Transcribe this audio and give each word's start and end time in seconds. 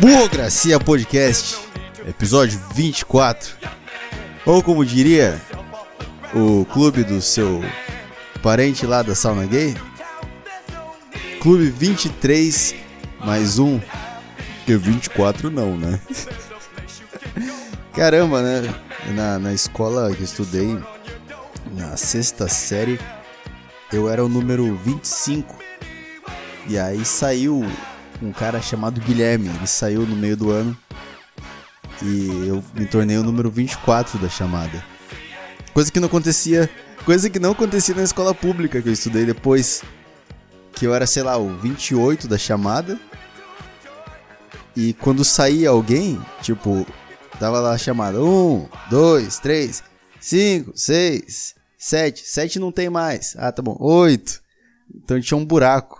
Burocracia 0.00 0.80
Podcast, 0.80 1.58
episódio 2.08 2.58
24. 2.74 3.54
Ou 4.46 4.62
como 4.62 4.82
diria 4.82 5.38
o 6.34 6.64
clube 6.64 7.04
do 7.04 7.20
seu 7.20 7.62
parente 8.42 8.86
lá 8.86 9.02
da 9.02 9.14
sauna 9.14 9.44
gay, 9.44 9.76
Clube 11.42 11.68
23 11.68 12.74
mais 13.22 13.58
um, 13.58 13.78
que 14.64 14.74
24 14.74 15.50
não, 15.50 15.76
né? 15.76 16.00
Caramba, 17.92 18.40
né? 18.40 18.74
Na, 19.14 19.38
na 19.38 19.52
escola 19.52 20.14
que 20.14 20.22
estudei, 20.22 20.78
na 21.72 21.98
sexta 21.98 22.48
série, 22.48 22.98
eu 23.92 24.08
era 24.08 24.24
o 24.24 24.30
número 24.30 24.74
25. 24.76 25.58
E 26.66 26.78
aí 26.78 27.04
saiu 27.04 27.66
um 28.22 28.32
cara 28.32 28.60
chamado 28.60 29.00
Guilherme, 29.00 29.48
ele 29.48 29.66
saiu 29.66 30.02
no 30.02 30.16
meio 30.16 30.36
do 30.36 30.50
ano. 30.50 30.76
E 32.02 32.48
eu 32.48 32.62
me 32.74 32.86
tornei 32.86 33.16
o 33.16 33.22
número 33.22 33.50
24 33.50 34.18
da 34.18 34.28
chamada. 34.28 34.82
Coisa 35.72 35.92
que 35.92 36.00
não 36.00 36.08
acontecia, 36.08 36.68
coisa 37.04 37.28
que 37.28 37.38
não 37.38 37.52
acontecia 37.52 37.94
na 37.94 38.02
escola 38.02 38.34
pública 38.34 38.80
que 38.80 38.88
eu 38.88 38.92
estudei 38.92 39.24
depois 39.24 39.82
que 40.72 40.86
eu 40.86 40.94
era, 40.94 41.06
sei 41.06 41.22
lá, 41.22 41.36
o 41.36 41.56
28 41.58 42.26
da 42.26 42.38
chamada. 42.38 42.98
E 44.74 44.94
quando 44.94 45.24
saía 45.24 45.70
alguém, 45.70 46.20
tipo, 46.42 46.86
tava 47.38 47.60
lá 47.60 47.72
a 47.72 47.78
chamada: 47.78 48.22
1, 48.22 48.68
2, 48.88 49.38
3, 49.38 49.82
5, 50.20 50.72
6, 50.74 51.54
7. 51.76 52.22
7 52.26 52.58
não 52.58 52.72
tem 52.72 52.88
mais. 52.88 53.34
Ah, 53.38 53.52
tá 53.52 53.60
bom. 53.62 53.76
8. 53.78 54.40
Então 54.94 55.20
tinha 55.20 55.36
um 55.36 55.44
buraco. 55.44 55.99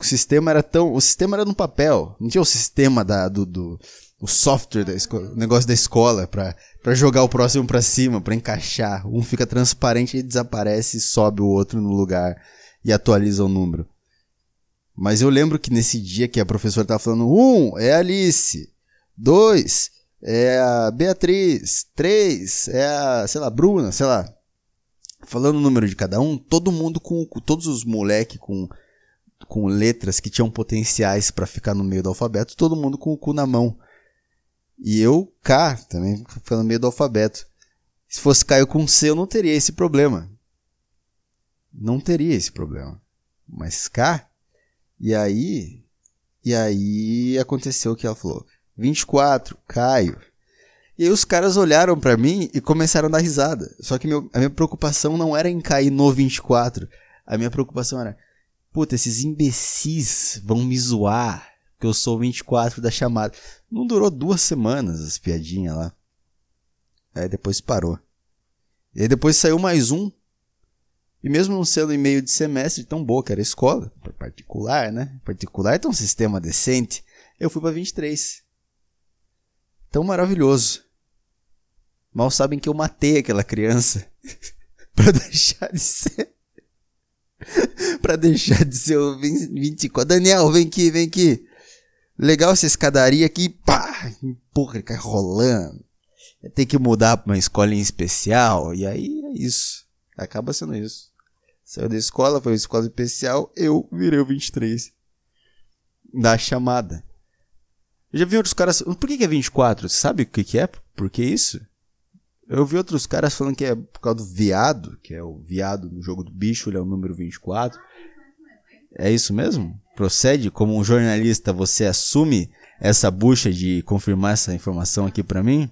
O 0.00 0.04
sistema 0.04 0.50
era 0.50 0.62
tão. 0.62 0.94
O 0.94 1.00
sistema 1.00 1.36
era 1.36 1.44
no 1.44 1.54
papel. 1.54 2.16
Não 2.18 2.28
tinha 2.28 2.40
o 2.40 2.46
sistema 2.46 3.04
da, 3.04 3.28
do, 3.28 3.44
do 3.44 3.78
o 4.20 4.26
software 4.26 4.84
da 4.84 4.94
escola, 4.94 5.30
o 5.30 5.36
negócio 5.36 5.66
da 5.66 5.72
escola 5.72 6.26
pra, 6.26 6.54
pra 6.82 6.94
jogar 6.94 7.22
o 7.22 7.28
próximo 7.28 7.66
pra 7.66 7.80
cima, 7.80 8.20
pra 8.20 8.34
encaixar. 8.34 9.06
Um 9.06 9.22
fica 9.22 9.46
transparente 9.46 10.16
e 10.16 10.22
desaparece 10.22 10.98
e 10.98 11.00
sobe 11.00 11.40
o 11.40 11.46
outro 11.46 11.80
no 11.80 11.90
lugar 11.90 12.36
e 12.84 12.92
atualiza 12.92 13.44
o 13.44 13.48
número. 13.48 13.88
Mas 14.94 15.22
eu 15.22 15.30
lembro 15.30 15.58
que 15.58 15.72
nesse 15.72 15.98
dia 15.98 16.28
que 16.28 16.40
a 16.40 16.46
professora 16.46 16.84
estava 16.84 16.98
falando, 16.98 17.30
um 17.30 17.78
é 17.78 17.92
a 17.92 17.98
Alice, 17.98 18.70
dois 19.16 19.90
é 20.22 20.58
a 20.58 20.90
Beatriz, 20.90 21.86
três 21.94 22.68
é 22.68 22.86
a, 22.86 23.26
sei 23.26 23.40
lá, 23.40 23.48
Bruna, 23.48 23.90
sei 23.90 24.04
lá. 24.04 24.30
Falando 25.26 25.56
o 25.56 25.60
número 25.60 25.88
de 25.88 25.96
cada 25.96 26.20
um, 26.20 26.36
todo 26.36 26.72
mundo 26.72 27.00
com, 27.00 27.24
com 27.24 27.40
todos 27.40 27.66
os 27.66 27.84
moleque 27.84 28.38
com 28.38 28.68
com 29.46 29.66
letras 29.66 30.20
que 30.20 30.30
tinham 30.30 30.50
potenciais 30.50 31.30
para 31.30 31.46
ficar 31.46 31.74
no 31.74 31.84
meio 31.84 32.02
do 32.02 32.08
alfabeto, 32.08 32.56
todo 32.56 32.76
mundo 32.76 32.98
com 32.98 33.12
o 33.12 33.18
cu 33.18 33.32
na 33.32 33.46
mão. 33.46 33.78
E 34.78 35.00
eu, 35.00 35.32
K, 35.42 35.76
também 35.88 36.24
ficando 36.28 36.62
no 36.62 36.68
meio 36.68 36.80
do 36.80 36.86
alfabeto. 36.86 37.46
Se 38.08 38.20
fosse 38.20 38.44
Caio 38.44 38.66
com 38.66 38.86
C, 38.88 39.10
eu 39.10 39.14
não 39.14 39.26
teria 39.26 39.52
esse 39.52 39.72
problema. 39.72 40.30
Não 41.72 42.00
teria 42.00 42.34
esse 42.34 42.50
problema. 42.50 43.00
Mas 43.46 43.88
K, 43.88 44.26
e 44.98 45.14
aí, 45.14 45.82
e 46.44 46.54
aí 46.54 47.38
aconteceu 47.38 47.92
o 47.92 47.96
que 47.96 48.06
ela 48.06 48.16
falou: 48.16 48.44
24, 48.76 49.56
Caio. 49.66 50.18
E 50.98 51.04
aí 51.04 51.10
os 51.10 51.24
caras 51.24 51.56
olharam 51.56 51.98
para 51.98 52.16
mim 52.16 52.50
e 52.52 52.60
começaram 52.60 53.08
a 53.08 53.12
dar 53.12 53.18
risada. 53.18 53.74
Só 53.80 53.96
que 53.98 54.06
meu, 54.06 54.28
a 54.32 54.38
minha 54.38 54.50
preocupação 54.50 55.16
não 55.16 55.36
era 55.36 55.48
em 55.48 55.60
cair 55.60 55.90
no 55.90 56.12
24. 56.12 56.88
A 57.26 57.38
minha 57.38 57.50
preocupação 57.50 58.00
era: 58.00 58.18
puta, 58.72 58.94
esses 58.94 59.22
imbecis 59.24 60.40
vão 60.44 60.64
me 60.64 60.78
zoar 60.78 61.50
que 61.78 61.86
eu 61.86 61.94
sou 61.94 62.16
o 62.16 62.20
24 62.20 62.80
da 62.82 62.90
chamada. 62.90 63.36
Não 63.70 63.86
durou 63.86 64.10
duas 64.10 64.42
semanas 64.42 65.00
as 65.00 65.18
piadinhas 65.18 65.74
lá. 65.74 65.94
Aí 67.14 67.28
depois 67.28 67.60
parou. 67.60 67.98
E 68.94 69.02
aí 69.02 69.08
depois 69.08 69.36
saiu 69.36 69.58
mais 69.58 69.90
um 69.90 70.10
e 71.22 71.28
mesmo 71.28 71.54
não 71.54 71.64
sendo 71.64 71.92
em 71.92 71.98
meio 71.98 72.22
de 72.22 72.30
semestre 72.30 72.84
tão 72.84 73.04
boa 73.04 73.22
que 73.22 73.32
era 73.32 73.40
a 73.40 73.42
escola, 73.42 73.92
particular, 74.18 74.90
né? 74.90 75.20
Particular 75.24 75.78
tem 75.78 75.90
um 75.90 75.94
sistema 75.94 76.40
decente. 76.40 77.04
Eu 77.38 77.50
fui 77.50 77.60
para 77.60 77.70
23. 77.70 78.42
Tão 79.90 80.04
maravilhoso. 80.04 80.84
Mal 82.12 82.30
sabem 82.30 82.58
que 82.58 82.68
eu 82.68 82.74
matei 82.74 83.18
aquela 83.18 83.44
criança 83.44 84.10
para 84.94 85.12
deixar 85.12 85.72
de 85.72 85.78
ser 85.78 86.34
para 88.10 88.16
deixar 88.16 88.64
de 88.64 88.76
ser 88.76 88.98
o 88.98 89.16
24. 89.20 90.08
Daniel, 90.08 90.50
vem 90.50 90.66
aqui, 90.66 90.90
vem 90.90 91.06
aqui. 91.06 91.46
Legal 92.18 92.50
essa 92.50 92.66
escadaria 92.66 93.24
aqui, 93.24 93.48
pá, 93.48 94.12
empurra, 94.20 94.82
cai 94.82 94.96
rolando. 94.96 95.84
Tem 96.52 96.66
que 96.66 96.76
mudar 96.76 97.18
para 97.18 97.30
uma 97.30 97.38
escolinha 97.38 97.80
especial 97.80 98.74
e 98.74 98.84
aí 98.84 99.22
é 99.26 99.32
isso. 99.38 99.86
Acaba 100.16 100.52
sendo 100.52 100.74
isso. 100.74 101.10
Saiu 101.64 101.88
da 101.88 101.96
escola, 101.96 102.40
foi 102.40 102.50
uma 102.50 102.56
escola 102.56 102.84
especial, 102.84 103.52
eu 103.54 103.88
virei 103.92 104.18
o 104.18 104.26
23. 104.26 104.92
Da 106.12 106.36
chamada. 106.36 107.04
Eu 108.12 108.18
já 108.18 108.24
vi 108.24 108.36
outros 108.36 108.52
caras. 108.52 108.82
Por 108.82 109.06
que, 109.06 109.18
que 109.18 109.24
é 109.24 109.28
24? 109.28 109.88
Você 109.88 109.96
sabe 109.96 110.24
o 110.24 110.26
que, 110.26 110.42
que 110.42 110.58
é? 110.58 110.66
Por 110.66 111.08
que 111.08 111.22
isso? 111.22 111.60
Eu 112.50 112.66
vi 112.66 112.76
outros 112.76 113.06
caras 113.06 113.32
falando 113.36 113.54
que 113.54 113.64
é 113.64 113.76
por 113.76 114.00
causa 114.00 114.18
do 114.18 114.24
viado, 114.24 114.98
que 115.04 115.14
é 115.14 115.22
o 115.22 115.38
viado 115.38 115.88
no 115.88 116.02
jogo 116.02 116.24
do 116.24 116.32
bicho, 116.32 116.68
ele 116.68 116.78
é 116.78 116.80
o 116.80 116.84
número 116.84 117.14
24. 117.14 117.80
É 118.96 119.10
isso 119.10 119.32
mesmo? 119.32 119.80
Procede? 119.94 120.50
Como 120.50 120.76
um 120.76 120.84
jornalista, 120.84 121.52
você 121.52 121.86
assume 121.86 122.50
essa 122.80 123.10
bucha 123.10 123.52
de 123.52 123.82
confirmar 123.82 124.32
essa 124.32 124.54
informação 124.54 125.06
aqui 125.06 125.22
para 125.22 125.42
mim? 125.42 125.70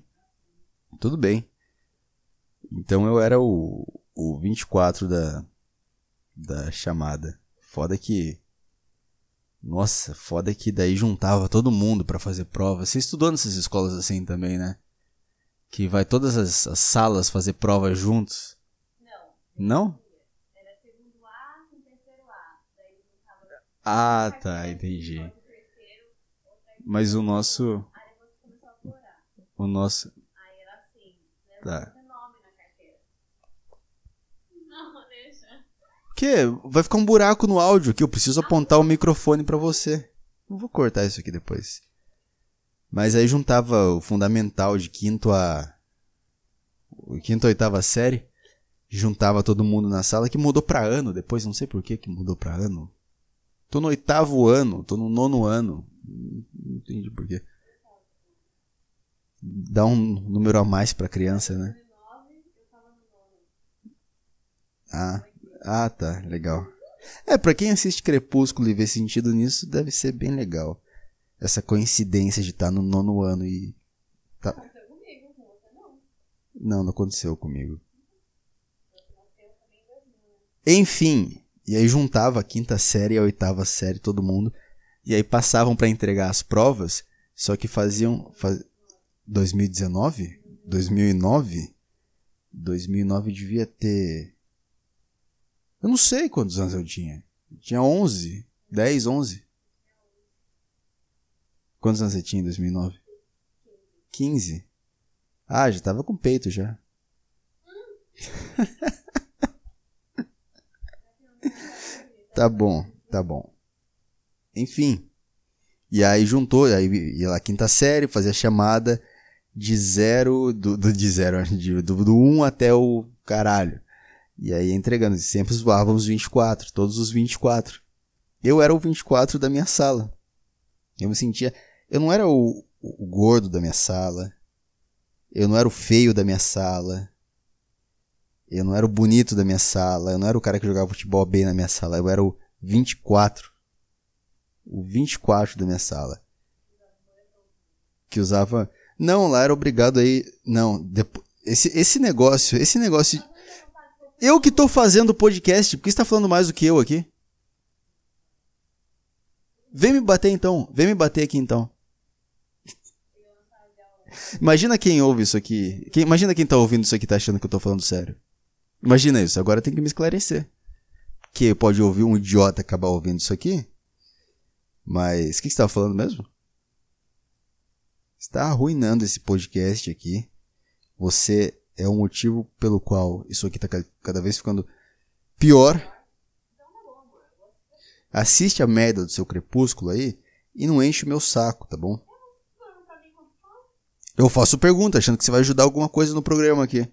Tudo 1.00 1.16
bem. 1.16 1.48
Então 2.70 3.06
eu 3.06 3.20
era 3.20 3.40
o, 3.40 3.86
o 4.14 4.38
24 4.38 5.08
da, 5.08 5.44
da 6.36 6.70
chamada. 6.70 7.38
Foda 7.60 7.96
que. 7.96 8.38
Nossa, 9.62 10.14
foda 10.14 10.54
que 10.54 10.70
daí 10.70 10.96
juntava 10.96 11.48
todo 11.48 11.70
mundo 11.70 12.04
para 12.04 12.18
fazer 12.18 12.44
prova. 12.44 12.86
Você 12.86 12.98
estudou 12.98 13.30
nessas 13.30 13.54
escolas 13.54 13.92
assim 13.94 14.24
também, 14.24 14.56
né? 14.56 14.78
Que 15.70 15.88
vai 15.88 16.04
todas 16.04 16.36
as, 16.36 16.66
as 16.66 16.78
salas 16.78 17.28
fazer 17.28 17.54
prova 17.54 17.94
juntos? 17.94 18.56
Não. 19.56 19.66
Não? 19.66 19.98
Era 20.54 20.70
segundo 20.80 21.26
A 21.26 21.64
com 21.70 21.80
terceiro 21.80 22.22
A. 22.30 22.60
Daí 22.76 23.02
juntava. 23.10 23.62
Ah, 23.91 24.31
tá, 24.43 24.69
entendi. 24.69 25.32
Mas 26.84 27.15
o 27.15 27.22
nosso. 27.22 27.82
O 29.56 29.66
nosso. 29.66 30.12
Tá. 31.62 31.94
Que 36.15 36.44
vai 36.65 36.82
ficar 36.82 36.98
um 36.98 37.04
buraco 37.04 37.47
no 37.47 37.59
áudio 37.59 37.93
aqui, 37.93 38.03
eu 38.03 38.09
preciso 38.09 38.41
apontar 38.41 38.78
o 38.78 38.84
microfone 38.84 39.43
para 39.43 39.56
você. 39.56 40.10
Não 40.50 40.59
vou 40.59 40.69
cortar 40.69 41.06
isso 41.06 41.21
aqui 41.21 41.31
depois. 41.31 41.81
Mas 42.91 43.15
aí 43.15 43.27
juntava 43.27 43.94
o 43.94 44.03
fundamental 44.03 44.77
de 44.77 44.91
quinto 44.91 45.32
a 45.32 45.75
quinto 47.22 47.47
a 47.47 47.48
oitava 47.48 47.81
série, 47.81 48.28
juntava 48.87 49.43
todo 49.43 49.65
mundo 49.65 49.88
na 49.88 50.03
sala 50.03 50.28
que 50.28 50.37
mudou 50.37 50.62
para 50.62 50.84
ano, 50.84 51.15
depois 51.15 51.47
não 51.47 51.54
sei 51.54 51.66
por 51.66 51.82
que 51.82 51.97
que 51.97 52.10
mudou 52.10 52.37
para 52.37 52.54
ano. 52.54 52.93
Tô 53.70 53.80
no 53.80 53.88
oitavo 53.88 54.48
ano, 54.48 54.82
tô 54.82 54.96
no 54.96 55.08
nono 55.08 55.44
ano. 55.44 55.86
Não 56.04 56.76
entendi 56.76 57.10
por 57.10 57.26
quê. 57.26 57.42
Dá 59.42 59.84
um 59.84 59.96
número 59.96 60.58
a 60.58 60.64
mais 60.64 60.92
pra 60.92 61.08
criança, 61.08 61.56
né? 61.56 61.80
Ah. 64.92 65.24
Ah, 65.62 65.91
tá, 65.91 66.20
legal. 66.26 66.66
É, 67.26 67.36
para 67.36 67.54
quem 67.54 67.70
assiste 67.70 68.03
Crepúsculo 68.03 68.68
e 68.68 68.74
vê 68.74 68.86
sentido 68.86 69.32
nisso, 69.32 69.68
deve 69.68 69.91
ser 69.91 70.12
bem 70.12 70.30
legal. 70.30 70.80
Essa 71.41 71.62
coincidência 71.62 72.42
de 72.42 72.50
estar 72.50 72.66
tá 72.66 72.72
no 72.72 72.82
nono 72.82 73.22
ano 73.22 73.44
e. 73.44 73.74
Tá... 74.41 74.54
Não, 76.54 76.82
não 76.82 76.91
aconteceu 76.91 77.36
comigo. 77.36 77.80
Enfim, 80.66 81.42
e 81.68 81.76
aí 81.76 81.86
juntava 81.86 82.41
a 82.41 82.44
quinta 82.44 82.78
série 82.78 83.15
e 83.15 83.18
a 83.18 83.22
oitava 83.22 83.65
série, 83.65 83.98
todo 83.98 84.22
mundo. 84.22 84.53
E 85.04 85.15
aí 85.15 85.22
passavam 85.22 85.76
para 85.76 85.88
entregar 85.88 86.30
as 86.30 86.42
provas, 86.42 87.04
só 87.34 87.56
que 87.56 87.68
faziam. 87.68 88.32
Faz... 88.34 88.65
2019? 89.26 90.41
2009? 90.65 91.74
2009 92.53 93.32
devia 93.32 93.66
ter 93.66 94.34
eu 95.80 95.88
não 95.88 95.97
sei 95.97 96.28
quantos 96.28 96.59
anos 96.59 96.74
eu 96.74 96.84
tinha. 96.84 97.22
Tinha 97.60 97.80
11, 97.80 98.47
10, 98.71 99.06
11. 99.06 99.44
Quantos 101.80 102.03
anos 102.03 102.14
você 102.14 102.22
tinha 102.22 102.41
em 102.41 102.44
2009? 102.44 103.00
15. 104.10 104.66
Ah, 105.47 105.71
já 105.71 105.80
tava 105.80 106.03
com 106.03 106.16
peito 106.16 106.50
já. 106.50 106.76
tá 112.38 112.48
bom, 112.48 112.86
tá 113.10 113.20
bom. 113.20 113.52
Enfim. 114.54 115.04
E 115.90 116.04
aí 116.04 116.24
juntou, 116.24 116.66
aí 116.66 116.86
ia 117.18 117.30
lá 117.30 117.40
quinta 117.40 117.66
série, 117.66 118.06
fazia 118.06 118.32
chamada 118.32 119.02
de 119.54 119.76
zero, 119.76 120.52
do, 120.52 120.76
do 120.76 120.92
de 120.92 121.10
zero, 121.10 121.42
de, 121.50 121.82
do, 121.82 122.04
do 122.04 122.16
um 122.16 122.44
até 122.44 122.72
o 122.72 123.04
caralho. 123.26 123.80
E 124.38 124.54
aí 124.54 124.70
entregando, 124.70 125.16
e 125.16 125.18
sempre 125.18 125.52
zoávamos 125.52 126.06
24, 126.06 126.72
todos 126.72 126.96
os 126.98 127.10
24. 127.10 127.82
Eu 128.40 128.62
era 128.62 128.72
o 128.72 128.78
24 128.78 129.36
da 129.36 129.50
minha 129.50 129.66
sala. 129.66 130.12
Eu 131.00 131.08
me 131.08 131.16
sentia, 131.16 131.52
eu 131.90 131.98
não 131.98 132.12
era 132.12 132.28
o, 132.28 132.64
o 132.80 133.06
gordo 133.06 133.48
da 133.48 133.58
minha 133.58 133.72
sala. 133.72 134.32
Eu 135.32 135.48
não 135.48 135.56
era 135.56 135.66
o 135.66 135.72
feio 135.72 136.14
da 136.14 136.22
minha 136.22 136.38
sala. 136.38 137.10
Eu 138.50 138.65
não 138.65 138.74
era 138.74 138.86
o 138.86 138.89
bonito 138.89 139.34
da 139.34 139.45
minha 139.45 139.59
sala. 139.59 140.12
Eu 140.12 140.18
não 140.18 140.27
era 140.27 140.39
o 140.39 140.41
cara 140.41 140.59
que 140.59 140.66
jogava 140.66 140.89
futebol 140.89 141.24
bem 141.27 141.45
na 141.45 141.54
minha 141.54 141.68
sala. 141.68 141.98
Eu 141.98 142.09
era 142.09 142.22
o 142.22 142.36
24 142.60 143.50
o 144.68 144.83
24 144.83 145.59
da 145.59 145.66
minha 145.66 145.78
sala. 145.78 146.21
Que 148.10 148.21
usava. 148.21 148.71
Não, 148.98 149.28
lá 149.28 149.42
era 149.42 149.53
obrigado 149.53 149.98
aí. 149.98 150.24
Não, 150.45 150.83
depois, 150.83 151.27
esse, 151.45 151.68
esse 151.77 151.98
negócio, 151.98 152.59
esse 152.59 152.78
negócio. 152.78 153.22
Eu 154.21 154.41
que 154.41 154.50
tô 154.50 154.66
fazendo 154.66 155.10
o 155.10 155.15
podcast, 155.15 155.77
por 155.77 155.84
que 155.84 155.91
você 155.91 155.97
tá 155.97 156.04
falando 156.04 156.28
mais 156.28 156.48
do 156.48 156.53
que 156.53 156.66
eu 156.66 156.78
aqui? 156.78 157.06
Vem 159.72 159.92
me 159.92 160.00
bater 160.00 160.30
então, 160.30 160.68
vem 160.72 160.89
me 160.89 160.95
bater 160.95 161.22
aqui 161.22 161.39
então. 161.39 161.71
Imagina 164.41 164.78
quem 164.78 165.00
ouve 165.00 165.22
isso 165.22 165.36
aqui. 165.36 165.89
Quem, 165.92 166.03
imagina 166.03 166.34
quem 166.34 166.47
tá 166.47 166.56
ouvindo 166.56 166.84
isso 166.84 166.95
aqui 166.95 167.06
tá 167.06 167.16
achando 167.16 167.39
que 167.39 167.47
eu 167.47 167.50
tô 167.50 167.60
falando 167.60 167.83
sério. 167.83 168.16
Imagina 168.83 169.22
isso, 169.22 169.39
agora 169.41 169.63
tem 169.63 169.75
que 169.75 169.80
me 169.80 169.86
esclarecer. 169.86 170.48
Que 171.33 171.54
pode 171.54 171.83
ouvir 171.83 172.04
um 172.04 172.16
idiota 172.16 172.60
acabar 172.60 172.89
ouvindo 172.89 173.19
isso 173.19 173.33
aqui 173.33 173.66
mas 174.91 175.39
o 175.39 175.42
que, 175.42 175.48
você 175.48 175.48
estava 175.48 175.69
falando 175.69 175.95
mesmo? 175.95 176.27
Está 178.19 178.45
arruinando 178.45 179.04
esse 179.04 179.21
podcast 179.21 179.91
aqui. 179.91 180.27
Você 180.98 181.60
é 181.77 181.86
o 181.86 181.95
motivo 181.95 182.51
pelo 182.59 182.80
qual 182.80 183.22
isso 183.28 183.47
aqui 183.47 183.59
está 183.59 183.69
cada 184.03 184.22
vez 184.22 184.39
ficando 184.39 184.66
pior. 185.39 185.78
Assiste 188.10 188.63
a 188.63 188.66
merda 188.66 189.04
do 189.04 189.13
seu 189.13 189.27
crepúsculo 189.27 189.91
aí 189.91 190.19
e 190.54 190.66
não 190.66 190.83
enche 190.83 191.04
o 191.04 191.09
meu 191.09 191.21
saco, 191.21 191.69
tá 191.69 191.77
bom? 191.77 192.03
Eu 194.16 194.31
faço 194.31 194.57
pergunta, 194.57 194.97
achando 194.97 195.19
que 195.19 195.24
você 195.24 195.31
vai 195.31 195.41
ajudar 195.41 195.65
alguma 195.65 195.89
coisa 195.89 196.15
no 196.15 196.22
programa 196.22 196.65
aqui. 196.65 196.91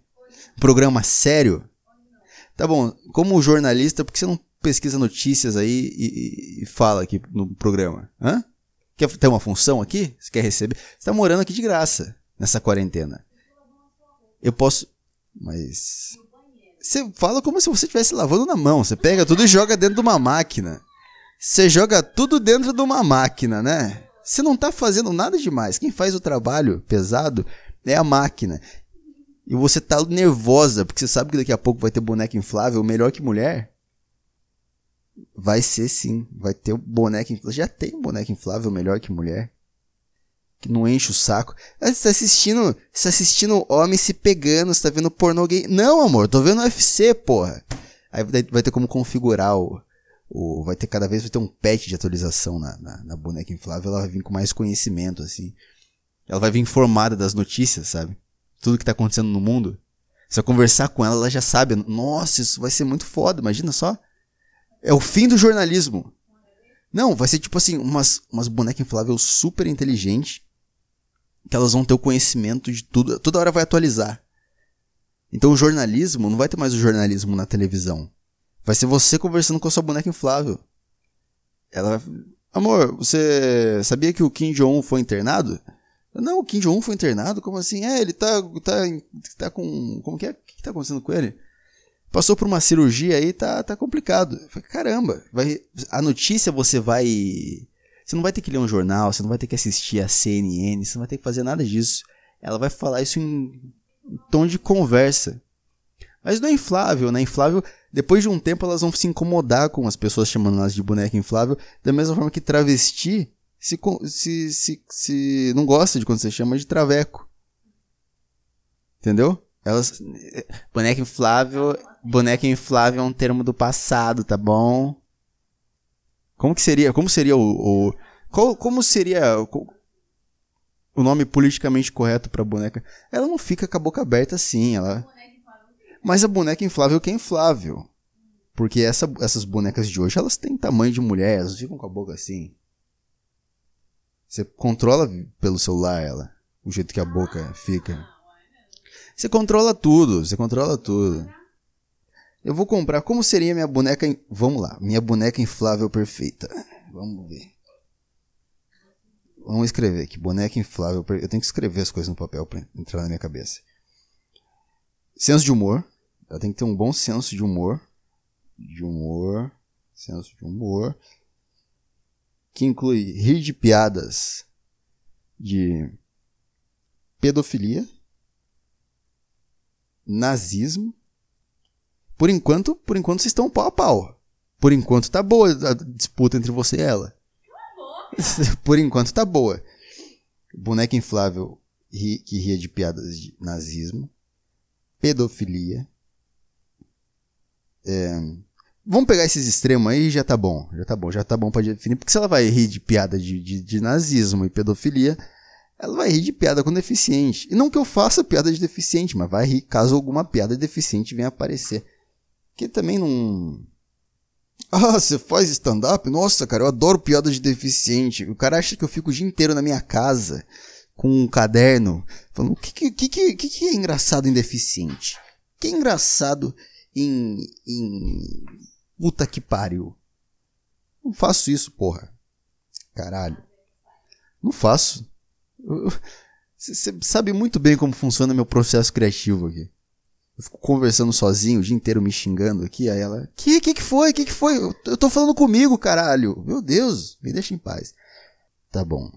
Programa 0.60 1.02
sério? 1.02 1.68
Tá 2.56 2.66
bom, 2.66 2.92
como 3.12 3.42
jornalista, 3.42 4.04
por 4.06 4.12
que 4.12 4.20
você 4.20 4.26
não 4.26 4.40
pesquisa 4.66 4.98
notícias 4.98 5.56
aí 5.56 5.92
e, 5.96 6.64
e 6.64 6.66
fala 6.66 7.04
aqui 7.04 7.22
no 7.32 7.54
programa. 7.56 8.10
Hã? 8.20 8.44
Quer 8.98 9.10
ter 9.16 9.28
uma 9.28 9.40
função 9.40 9.80
aqui? 9.80 10.16
Você 10.20 10.32
quer 10.32 10.42
receber? 10.42 10.76
Você 10.76 10.98
está 11.00 11.14
morando 11.14 11.42
aqui 11.42 11.54
de 11.54 11.62
graça 11.62 12.16
nessa 12.40 12.60
quarentena. 12.60 13.24
Eu 14.42 14.52
posso. 14.52 14.88
Mas. 15.40 16.18
Você 16.82 17.12
fala 17.16 17.42
como 17.42 17.60
se 17.62 17.70
você 17.70 17.86
estivesse 17.86 18.16
lavando 18.16 18.46
na 18.46 18.56
mão. 18.56 18.84
Você 18.84 18.96
pega 18.96 19.26
tudo 19.26 19.44
e 19.44 19.48
joga 19.48 19.78
dentro 19.78 19.96
de 19.96 20.02
uma 20.02 20.18
máquina. 20.18 20.82
Você 21.40 21.70
joga 21.70 22.02
tudo 22.02 22.40
dentro 22.40 22.74
de 22.74 22.82
uma 22.82 23.04
máquina, 23.04 23.62
né? 23.62 24.04
Você 24.24 24.42
não 24.42 24.56
está 24.56 24.72
fazendo 24.72 25.14
nada 25.14 25.38
demais. 25.38 25.78
Quem 25.78 25.92
faz 25.92 26.16
o 26.16 26.20
trabalho 26.20 26.84
pesado 26.88 27.46
é 27.86 27.96
a 27.96 28.04
máquina. 28.04 28.60
E 29.48 29.56
você 29.56 29.80
tá 29.80 30.04
nervosa, 30.04 30.84
porque 30.84 31.00
você 31.00 31.08
sabe 31.08 31.32
que 31.32 31.38
daqui 31.38 31.52
a 31.52 31.58
pouco 31.58 31.80
vai 31.80 31.92
ter 31.92 32.00
boneca 32.00 32.36
inflável 32.36 32.84
melhor 32.84 33.12
que 33.12 33.22
mulher. 33.22 33.72
Vai 35.36 35.62
ser 35.62 35.88
sim. 35.88 36.28
Vai 36.32 36.54
ter 36.54 36.74
o 36.74 36.78
boneco 36.78 37.32
inflável. 37.32 37.52
Já 37.52 37.68
tem 37.68 37.96
um 37.96 38.02
boneco 38.02 38.32
inflável 38.32 38.72
melhor 38.72 39.00
que 39.00 39.12
mulher. 39.12 39.52
Que 40.60 40.72
não 40.72 40.88
enche 40.88 41.12
o 41.12 41.14
saco. 41.14 41.56
Ah, 41.80 41.94
você 41.94 42.04
tá 42.04 42.10
assistindo. 42.10 42.76
Você 42.92 43.04
tá 43.04 43.10
assistindo 43.10 43.66
homem 43.70 43.98
se 43.98 44.14
pegando, 44.14 44.74
você 44.74 44.82
tá 44.82 44.90
vendo 44.90 45.12
pornô 45.12 45.46
gay. 45.46 45.68
Não, 45.68 46.02
amor, 46.02 46.28
tô 46.28 46.42
vendo 46.42 46.62
UFC, 46.62 47.14
porra. 47.14 47.64
Aí 48.12 48.24
vai 48.24 48.64
ter 48.64 48.72
como 48.72 48.88
configurar 48.88 49.58
o. 49.58 49.80
o 50.30 50.64
vai 50.64 50.76
ter 50.76 50.88
cada 50.88 51.08
vez 51.08 51.22
vai 51.22 51.30
ter 51.30 51.38
um 51.38 51.48
patch 51.48 51.88
de 51.88 51.96
atualização 51.96 52.58
na, 52.58 52.78
na, 52.78 53.04
na 53.04 53.16
boneca 53.16 53.54
inflável. 53.54 53.92
Ela 53.92 54.02
vai 54.02 54.10
vir 54.10 54.24
com 54.24 54.34
mais 54.34 54.52
conhecimento, 54.52 55.22
assim. 55.22 55.54
Ela 56.28 56.40
vai 56.40 56.50
vir 56.50 56.60
informada 56.60 57.16
das 57.16 57.36
notícias, 57.36 57.90
sabe? 57.90 58.18
Tudo 58.66 58.80
que 58.80 58.86
tá 58.86 58.94
acontecendo 58.94 59.30
no 59.30 59.40
mundo. 59.40 59.78
Se 60.28 60.40
eu 60.40 60.44
conversar 60.44 60.90
com 60.90 61.06
ela, 61.06 61.14
ela 61.14 61.30
já 61.30 61.40
sabe. 61.40 61.76
Nossa, 61.76 62.42
isso 62.42 62.60
vai 62.60 62.72
ser 62.72 62.84
muito 62.84 63.06
foda, 63.06 63.40
imagina 63.40 63.72
só. 63.72 63.96
É 64.82 64.92
o 64.92 65.00
fim 65.00 65.28
do 65.28 65.38
jornalismo. 65.38 66.12
Não, 66.92 67.16
vai 67.16 67.28
ser 67.28 67.38
tipo 67.38 67.60
assim, 67.60 67.78
umas, 67.78 68.24
umas 68.34 68.48
bonecas 68.48 68.82
infláveis 68.82 69.22
super 69.22 69.68
inteligentes. 69.68 70.42
Que 71.48 71.56
elas 71.56 71.74
vão 71.74 71.86
ter 71.86 71.94
o 71.94 72.00
conhecimento 72.00 72.72
de 72.72 72.84
tudo. 72.84 73.20
Toda 73.20 73.38
hora 73.38 73.52
vai 73.52 73.62
atualizar. 73.62 74.20
Então 75.32 75.52
o 75.52 75.58
jornalismo, 75.58 76.28
não 76.28 76.38
vai 76.38 76.50
ter 76.50 76.58
mais 76.58 76.74
o 76.74 76.80
jornalismo 76.80 77.36
na 77.36 77.46
televisão. 77.46 78.12
Vai 78.64 78.74
ser 78.74 78.88
você 78.88 79.20
conversando 79.20 79.60
com 79.60 79.68
a 79.68 79.72
sua 79.72 79.84
boneca 79.84 80.10
inflável. 80.10 80.60
Ela 81.72 82.00
vai... 82.00 82.16
Amor, 82.52 82.96
você 82.96 83.80
sabia 83.84 84.12
que 84.12 84.24
o 84.24 84.32
Kim 84.32 84.54
Jong-un 84.54 84.82
foi 84.82 85.02
internado? 85.02 85.62
Não, 86.22 86.40
o 86.40 86.44
Kim 86.46 86.60
Jong-un 86.60 86.82
foi 86.82 86.96
internado? 86.96 87.42
Como 87.42 87.58
assim? 87.58 87.86
É, 87.86 88.02
ele 88.02 88.14
tá, 88.14 88.42
tá, 88.64 88.82
tá 89.38 89.50
com... 89.50 90.02
Como 90.02 90.18
que 90.18 90.28
é? 90.28 90.32
O 90.32 90.36
que 90.46 90.64
tá 90.64 90.72
acontecendo 90.72 91.02
com 91.02 91.12
ele? 91.12 91.36
passou 92.16 92.34
por 92.34 92.48
uma 92.48 92.62
cirurgia 92.62 93.18
aí, 93.18 93.34
tá, 93.34 93.62
tá 93.62 93.76
complicado. 93.76 94.40
Falei, 94.50 94.70
caramba, 94.70 95.22
vai, 95.34 95.60
a 95.92 96.02
notícia 96.02 96.50
você 96.50 96.80
vai. 96.80 97.06
Você 98.06 98.16
não 98.16 98.24
vai 98.24 98.32
ter 98.32 98.40
que 98.40 98.50
ler 98.50 98.58
um 98.58 98.68
jornal, 98.68 99.12
você 99.12 99.22
não 99.22 99.28
vai 99.28 99.38
ter 99.38 99.48
que 99.48 99.56
assistir 99.56 100.00
a 100.00 100.08
CNN, 100.08 100.86
você 100.86 100.96
não 100.96 101.02
vai 101.02 101.10
ter 101.10 101.18
que 101.18 101.24
fazer 101.24 101.44
nada 101.44 101.62
disso. 101.62 102.04
Ela 102.42 102.58
vai 102.58 102.70
falar 102.70 103.02
isso 103.02 103.20
em, 103.20 103.74
em 104.10 104.18
tom 104.32 104.48
de 104.48 104.58
conversa. 104.58 105.42
Mas 106.24 106.40
não 106.40 106.48
é 106.48 106.54
inflável, 106.54 107.12
né? 107.12 107.20
Inflável, 107.20 107.62
depois 107.92 108.24
de 108.24 108.30
um 108.30 108.40
tempo 108.40 108.66
elas 108.66 108.80
vão 108.80 108.94
se 108.94 109.08
incomodar 109.08 109.70
com 109.70 109.86
as 109.86 109.98
pessoas 109.98 110.30
chamando 110.30 110.60
elas 110.60 110.74
de 110.74 110.82
boneca 110.82 111.18
inflável, 111.18 111.58
da 111.84 111.92
mesma 111.92 112.16
forma 112.16 112.32
que 112.32 112.40
travesti 112.40 113.30
se, 113.66 113.80
se, 114.06 114.54
se, 114.54 114.84
se 114.88 115.54
não 115.56 115.66
gosta 115.66 115.98
de 115.98 116.06
quando 116.06 116.20
você 116.20 116.30
chama 116.30 116.56
de 116.56 116.68
traveco. 116.68 117.28
Entendeu? 119.00 119.44
Elas. 119.64 120.00
Boneca 120.72 121.02
inflável. 121.02 121.76
Boneca 122.04 122.46
inflável 122.46 123.02
é 123.02 123.04
um 123.04 123.12
termo 123.12 123.44
do 123.44 123.56
passado, 123.56 124.24
tá 124.24 124.38
bom? 124.38 125.02
Como 126.38 126.54
que 126.54 126.62
seria? 126.62 126.94
Como 126.94 127.10
seria 127.10 127.36
o. 127.36 127.42
o 127.90 127.94
qual, 128.30 128.56
como 128.56 128.84
seria 128.84 129.40
o, 129.40 129.68
o 130.94 131.02
nome 131.02 131.26
politicamente 131.26 131.92
correto 131.92 132.30
pra 132.30 132.44
boneca? 132.44 132.84
Ela 133.12 133.26
não 133.26 133.38
fica 133.40 133.68
com 133.68 133.78
a 133.78 133.80
boca 133.80 134.00
aberta 134.00 134.36
assim, 134.36 134.76
ela. 134.76 135.08
Mas 136.04 136.24
a 136.24 136.28
boneca 136.28 136.64
inflável 136.64 137.02
que 137.02 137.10
é 137.10 137.14
inflável. 137.14 137.90
Porque 138.54 138.82
essa, 138.82 139.12
essas 139.22 139.44
bonecas 139.44 139.90
de 139.90 140.00
hoje, 140.00 140.20
elas 140.20 140.38
têm 140.38 140.56
tamanho 140.56 140.94
de 140.94 141.02
mulher, 141.02 141.40
elas 141.40 141.58
ficam 141.58 141.80
com 141.80 141.86
a 141.88 141.90
boca 141.90 142.14
assim. 142.14 142.54
Você 144.36 144.44
controla 144.44 145.10
pelo 145.40 145.58
celular 145.58 146.02
ela, 146.02 146.36
o 146.62 146.70
jeito 146.70 146.94
que 146.94 147.00
a 147.00 147.06
boca 147.06 147.54
fica. 147.54 148.06
Você 149.16 149.30
controla 149.30 149.74
tudo, 149.74 150.26
você 150.26 150.36
controla 150.36 150.78
tudo. 150.78 151.26
Eu 152.44 152.54
vou 152.54 152.66
comprar. 152.66 153.02
Como 153.02 153.24
seria 153.24 153.54
minha 153.54 153.66
boneca. 153.66 154.06
Vamos 154.30 154.62
lá, 154.62 154.78
minha 154.82 155.00
boneca 155.00 155.42
inflável 155.42 155.90
perfeita. 155.90 156.50
Vamos 156.92 157.30
ver. 157.30 157.50
Vamos 159.38 159.68
escrever 159.68 160.04
aqui. 160.04 160.20
Boneca 160.20 160.60
inflável. 160.60 161.02
Per... 161.02 161.24
Eu 161.24 161.30
tenho 161.30 161.40
que 161.40 161.48
escrever 161.48 161.80
as 161.80 161.92
coisas 161.92 162.10
no 162.10 162.16
papel 162.16 162.46
para 162.46 162.68
entrar 162.76 163.04
na 163.04 163.08
minha 163.08 163.20
cabeça. 163.20 163.62
Senso 165.16 165.46
de 165.46 165.52
humor. 165.54 165.82
Ela 166.30 166.42
tem 166.42 166.52
que 166.52 166.58
ter 166.58 166.66
um 166.66 166.76
bom 166.76 166.92
senso 166.92 167.34
de 167.34 167.42
humor. 167.42 167.80
De 168.60 168.84
humor. 168.84 169.50
Senso 169.94 170.36
de 170.36 170.44
humor. 170.44 170.94
Que 172.56 172.66
inclui 172.66 173.12
rir 173.12 173.40
de 173.40 173.54
piadas 173.54 174.48
de 175.40 175.94
pedofilia 177.22 177.88
nazismo. 180.06 180.94
Por 182.18 182.30
enquanto, 182.30 182.76
por 182.76 182.96
enquanto 182.96 183.22
vocês 183.22 183.32
estão 183.32 183.50
pau 183.50 183.68
a 183.68 183.72
pau. 183.72 184.22
Por 184.60 184.72
enquanto 184.72 185.12
tá 185.12 185.22
boa 185.22 185.52
a 185.52 185.74
disputa 185.74 186.38
entre 186.38 186.52
você 186.52 186.78
e 186.78 186.82
ela. 186.82 187.18
por 188.64 188.80
enquanto 188.80 189.14
tá 189.14 189.26
boa. 189.26 189.62
Boneca 190.54 190.96
inflável 190.96 191.60
ri, 191.92 192.20
que 192.20 192.38
ria 192.38 192.58
de 192.58 192.70
piadas 192.70 193.20
de 193.20 193.36
nazismo. 193.40 194.10
Pedofilia. 195.00 195.88
É, 197.86 198.16
vamos 198.86 199.08
pegar 199.08 199.26
esses 199.26 199.48
extremos 199.48 199.92
aí 199.92 200.10
já 200.10 200.24
tá 200.24 200.38
bom. 200.38 200.70
Já 200.74 200.86
tá 200.86 200.96
bom, 200.96 201.12
já 201.12 201.24
tá 201.24 201.36
bom 201.36 201.50
pra 201.50 201.62
definir. 201.62 201.96
Porque 201.96 202.12
se 202.12 202.18
ela 202.18 202.28
vai 202.28 202.48
rir 202.48 202.68
de 202.68 202.80
piada 202.80 203.18
de, 203.18 203.40
de, 203.40 203.62
de 203.62 203.82
nazismo 203.82 204.46
e 204.46 204.50
pedofilia, 204.50 205.18
ela 205.80 205.96
vai 205.96 206.10
rir 206.10 206.22
de 206.22 206.32
piada 206.32 206.64
com 206.64 206.72
deficiente. 206.72 207.48
E 207.52 207.56
não 207.56 207.70
que 207.70 207.78
eu 207.78 207.86
faça 207.86 208.24
piada 208.24 208.52
de 208.52 208.60
deficiente, 208.60 209.18
mas 209.18 209.30
vai 209.30 209.46
rir 209.46 209.62
caso 209.62 209.96
alguma 209.96 210.24
piada 210.24 210.54
de 210.54 210.60
deficiente 210.60 211.16
venha 211.16 211.28
aparecer. 211.28 211.86
Que 212.56 212.68
também 212.68 212.98
não. 212.98 213.60
Ah, 214.72 214.94
você 214.94 215.20
faz 215.20 215.50
stand-up? 215.50 216.10
Nossa, 216.10 216.48
cara, 216.48 216.64
eu 216.64 216.68
adoro 216.68 217.00
piada 217.00 217.30
de 217.30 217.40
deficiente. 217.40 218.26
O 218.26 218.36
cara 218.36 218.58
acha 218.58 218.76
que 218.76 218.84
eu 218.84 218.88
fico 218.88 219.10
o 219.10 219.14
dia 219.14 219.26
inteiro 219.26 219.54
na 219.54 219.62
minha 219.62 219.80
casa 219.80 220.44
com 220.96 221.10
um 221.10 221.28
caderno 221.28 222.06
falando 222.34 222.54
o 222.54 222.56
que, 222.56 222.72
que, 222.72 222.92
que, 222.92 223.36
que, 223.36 223.50
que 223.50 223.66
é 223.66 223.74
engraçado 223.74 224.28
em 224.28 224.34
deficiente? 224.34 225.16
O 225.56 225.60
que 225.60 225.68
é 225.68 225.72
engraçado 225.72 226.56
em, 226.96 227.38
em. 227.68 228.46
Puta 228.98 229.28
que 229.28 229.42
pariu. 229.42 229.96
Não 231.04 231.14
faço 231.14 231.52
isso, 231.52 231.72
porra. 231.72 232.12
Caralho. 232.94 233.38
Não 234.42 234.52
faço. 234.52 235.08
Você 236.58 236.98
sabe 237.02 237.34
muito 237.34 237.60
bem 237.60 237.78
como 237.78 237.94
funciona 237.94 238.34
meu 238.34 238.46
processo 238.46 238.92
criativo 238.92 239.48
aqui. 239.48 239.70
Eu 240.38 240.44
fico 240.44 240.58
conversando 240.58 241.14
sozinho 241.14 241.60
o 241.60 241.64
dia 241.64 241.76
inteiro 241.76 242.02
me 242.02 242.12
xingando 242.12 242.64
aqui, 242.64 242.90
aí 242.90 243.00
ela. 243.00 243.30
Que 243.36 243.62
que, 243.62 243.74
que 243.74 243.82
foi? 243.82 244.12
Que 244.12 244.26
que 244.26 244.34
foi? 244.34 244.58
Eu, 244.58 244.76
eu 244.86 244.98
tô 244.98 245.10
falando 245.10 245.34
comigo, 245.34 245.78
caralho. 245.78 246.44
Meu 246.46 246.62
Deus, 246.62 247.18
me 247.22 247.32
deixa 247.32 247.54
em 247.54 247.58
paz. 247.58 247.94
Tá 248.72 248.84
bom. 248.84 249.12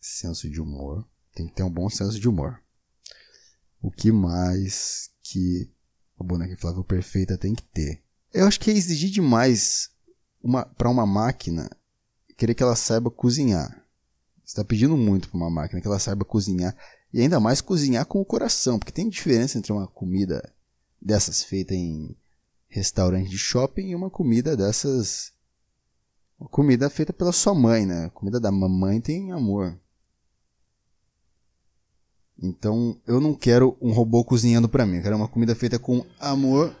Senso 0.00 0.50
de 0.50 0.60
humor. 0.60 1.06
Tem 1.34 1.46
que 1.46 1.54
ter 1.54 1.62
um 1.62 1.70
bom 1.70 1.88
senso 1.88 2.20
de 2.20 2.28
humor. 2.28 2.60
O 3.80 3.90
que 3.90 4.12
mais 4.12 5.10
que 5.22 5.70
a 6.18 6.24
boneca 6.24 6.52
inflável 6.52 6.84
perfeita 6.84 7.38
tem 7.38 7.54
que 7.54 7.62
ter? 7.62 8.02
Eu 8.32 8.46
acho 8.46 8.60
que 8.60 8.70
é 8.70 8.74
exigir 8.74 9.10
demais 9.10 9.90
uma, 10.42 10.64
para 10.64 10.88
uma 10.88 11.06
máquina 11.06 11.70
querer 12.36 12.54
que 12.54 12.62
ela 12.62 12.76
saiba 12.76 13.10
cozinhar. 13.10 13.68
Você 14.44 14.52
está 14.52 14.64
pedindo 14.64 14.96
muito 14.96 15.28
para 15.28 15.36
uma 15.36 15.50
máquina 15.50 15.80
que 15.80 15.86
ela 15.86 15.98
saiba 15.98 16.24
cozinhar 16.24 16.76
e 17.12 17.20
ainda 17.20 17.40
mais 17.40 17.60
cozinhar 17.60 18.06
com 18.06 18.20
o 18.20 18.24
coração, 18.24 18.78
porque 18.78 18.92
tem 18.92 19.08
diferença 19.08 19.58
entre 19.58 19.72
uma 19.72 19.86
comida 19.86 20.52
dessas 21.00 21.42
feita 21.42 21.74
em 21.74 22.16
restaurante 22.68 23.28
de 23.28 23.36
shopping 23.36 23.88
e 23.88 23.94
uma 23.94 24.08
comida 24.08 24.56
dessas 24.56 25.32
uma 26.38 26.48
comida 26.48 26.88
feita 26.88 27.12
pela 27.12 27.32
sua 27.32 27.54
mãe, 27.54 27.84
né? 27.84 28.10
Comida 28.14 28.40
da 28.40 28.50
mamãe 28.50 28.98
tem 29.00 29.30
amor. 29.30 29.78
Então, 32.42 32.98
eu 33.06 33.20
não 33.20 33.34
quero 33.34 33.76
um 33.80 33.92
robô 33.92 34.24
cozinhando 34.24 34.66
para 34.66 34.86
mim, 34.86 34.96
eu 34.96 35.02
quero 35.02 35.16
uma 35.16 35.28
comida 35.28 35.54
feita 35.54 35.78
com 35.78 36.06
amor. 36.18 36.74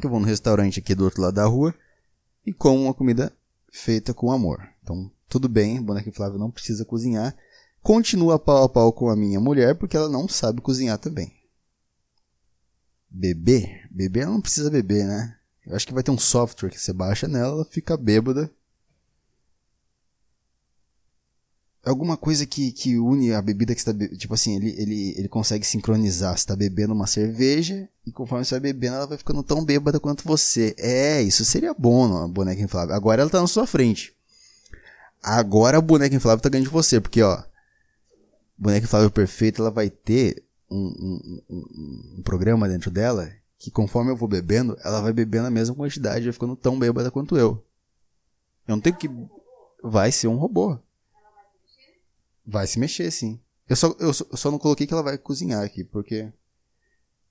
Que 0.00 0.06
eu 0.06 0.10
vou 0.10 0.20
no 0.20 0.26
restaurante 0.26 0.80
aqui 0.80 0.94
do 0.94 1.04
outro 1.04 1.22
lado 1.22 1.34
da 1.34 1.44
rua 1.44 1.74
e 2.46 2.52
como 2.52 2.82
uma 2.82 2.94
comida 2.94 3.32
feita 3.70 4.12
com 4.12 4.32
amor. 4.32 4.68
Então, 4.82 5.10
tudo 5.28 5.48
bem, 5.48 5.80
boneca 5.82 6.08
inflável 6.08 6.38
não 6.38 6.50
precisa 6.50 6.84
cozinhar. 6.84 7.36
Continua 7.82 8.38
pau 8.38 8.64
a 8.64 8.68
pau 8.68 8.92
com 8.92 9.08
a 9.08 9.16
minha 9.16 9.40
mulher 9.40 9.74
porque 9.74 9.96
ela 9.96 10.08
não 10.08 10.28
sabe 10.28 10.60
cozinhar 10.60 10.98
também. 10.98 11.32
Beber? 13.10 13.86
Beber 13.90 14.22
ela 14.22 14.32
não 14.32 14.40
precisa 14.40 14.70
beber, 14.70 15.04
né? 15.04 15.36
Eu 15.66 15.76
acho 15.76 15.86
que 15.86 15.94
vai 15.94 16.02
ter 16.02 16.10
um 16.10 16.18
software 16.18 16.70
que 16.70 16.80
você 16.80 16.92
baixa 16.92 17.28
nela, 17.28 17.54
ela 17.54 17.64
fica 17.64 17.96
bêbada. 17.96 18.50
Alguma 21.84 22.16
coisa 22.16 22.46
que, 22.46 22.70
que 22.70 22.96
une 22.96 23.32
a 23.32 23.42
bebida 23.42 23.74
que 23.74 23.82
você 23.82 23.92
tá 23.92 24.16
Tipo 24.16 24.34
assim, 24.34 24.54
ele, 24.54 24.70
ele, 24.78 25.14
ele 25.18 25.28
consegue 25.28 25.66
sincronizar. 25.66 26.36
Você 26.38 26.46
tá 26.46 26.54
bebendo 26.54 26.94
uma 26.94 27.08
cerveja 27.08 27.88
e 28.06 28.12
conforme 28.12 28.44
você 28.44 28.54
vai 28.54 28.60
bebendo, 28.60 28.96
ela 28.96 29.06
vai 29.06 29.18
ficando 29.18 29.42
tão 29.42 29.64
bêbada 29.64 29.98
quanto 29.98 30.24
você. 30.24 30.74
É, 30.78 31.20
isso 31.22 31.44
seria 31.44 31.74
bom 31.74 32.06
na 32.06 32.28
boneca 32.28 32.62
inflável. 32.62 32.94
Agora 32.94 33.22
ela 33.22 33.30
tá 33.30 33.40
na 33.40 33.48
sua 33.48 33.66
frente. 33.66 34.14
Agora 35.20 35.78
a 35.78 35.80
boneca 35.80 36.14
inflável 36.14 36.40
tá 36.40 36.48
ganhando 36.48 36.66
de 36.66 36.72
você, 36.72 37.00
porque 37.00 37.20
ó, 37.22 37.42
boneca 38.56 38.84
inflável 38.84 39.10
perfeita, 39.10 39.60
ela 39.60 39.70
vai 39.70 39.90
ter 39.90 40.44
um, 40.70 40.76
um, 40.76 41.42
um, 41.50 42.18
um, 42.18 42.22
programa 42.22 42.68
dentro 42.68 42.90
dela 42.90 43.30
que 43.58 43.70
conforme 43.70 44.10
eu 44.10 44.16
vou 44.16 44.28
bebendo, 44.28 44.76
ela 44.84 45.00
vai 45.00 45.12
bebendo 45.12 45.46
a 45.46 45.50
mesma 45.50 45.74
quantidade, 45.74 46.24
vai 46.24 46.32
ficando 46.32 46.56
tão 46.56 46.78
bêbada 46.78 47.10
quanto 47.10 47.36
eu. 47.36 47.64
Eu 48.66 48.76
não 48.76 48.80
tenho 48.80 48.96
que. 48.96 49.08
Vai 49.82 50.10
ser 50.10 50.28
um 50.28 50.36
robô. 50.36 50.78
Vai 52.52 52.66
se 52.66 52.78
mexer, 52.78 53.10
sim. 53.10 53.40
Eu 53.66 53.74
só, 53.74 53.96
eu 53.98 54.12
só 54.12 54.50
não 54.50 54.58
coloquei 54.58 54.86
que 54.86 54.92
ela 54.92 55.02
vai 55.02 55.16
cozinhar 55.16 55.64
aqui, 55.64 55.82
porque. 55.82 56.30